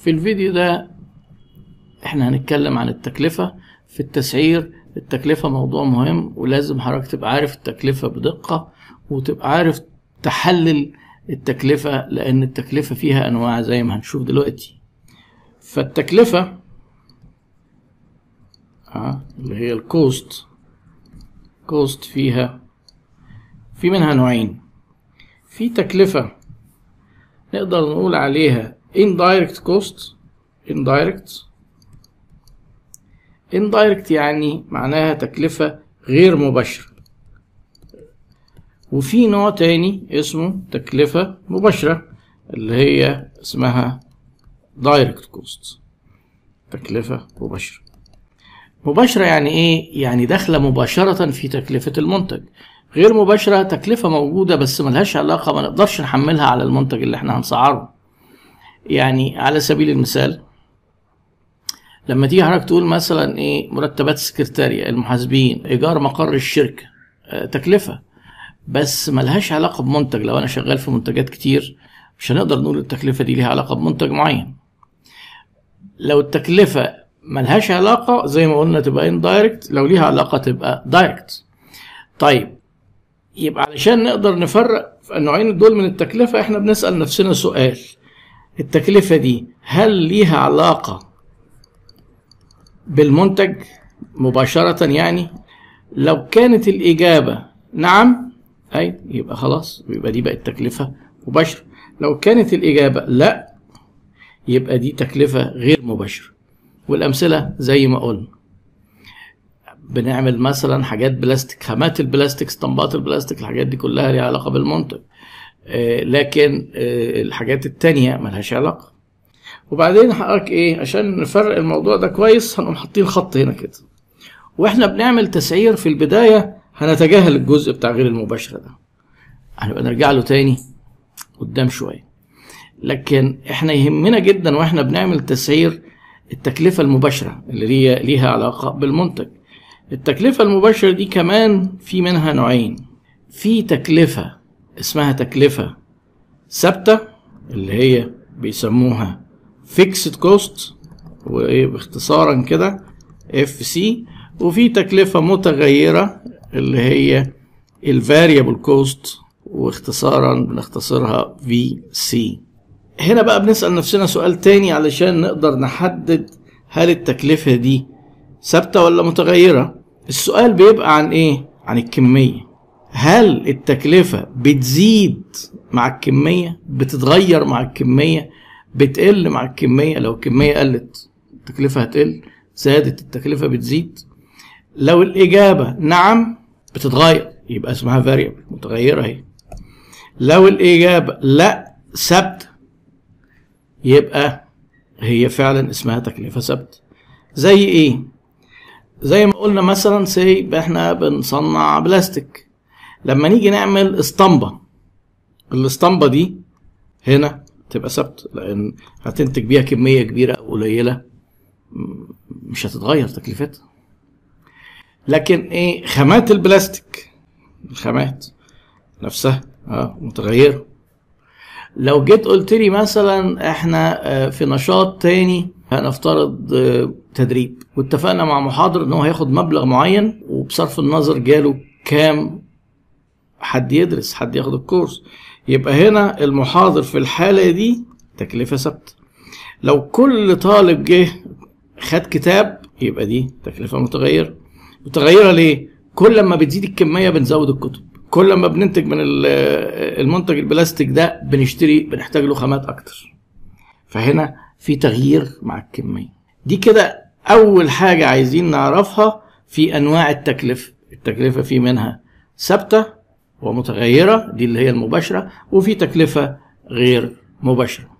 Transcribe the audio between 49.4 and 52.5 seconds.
إيه؟ يعني داخلة مباشرة في تكلفة المنتج.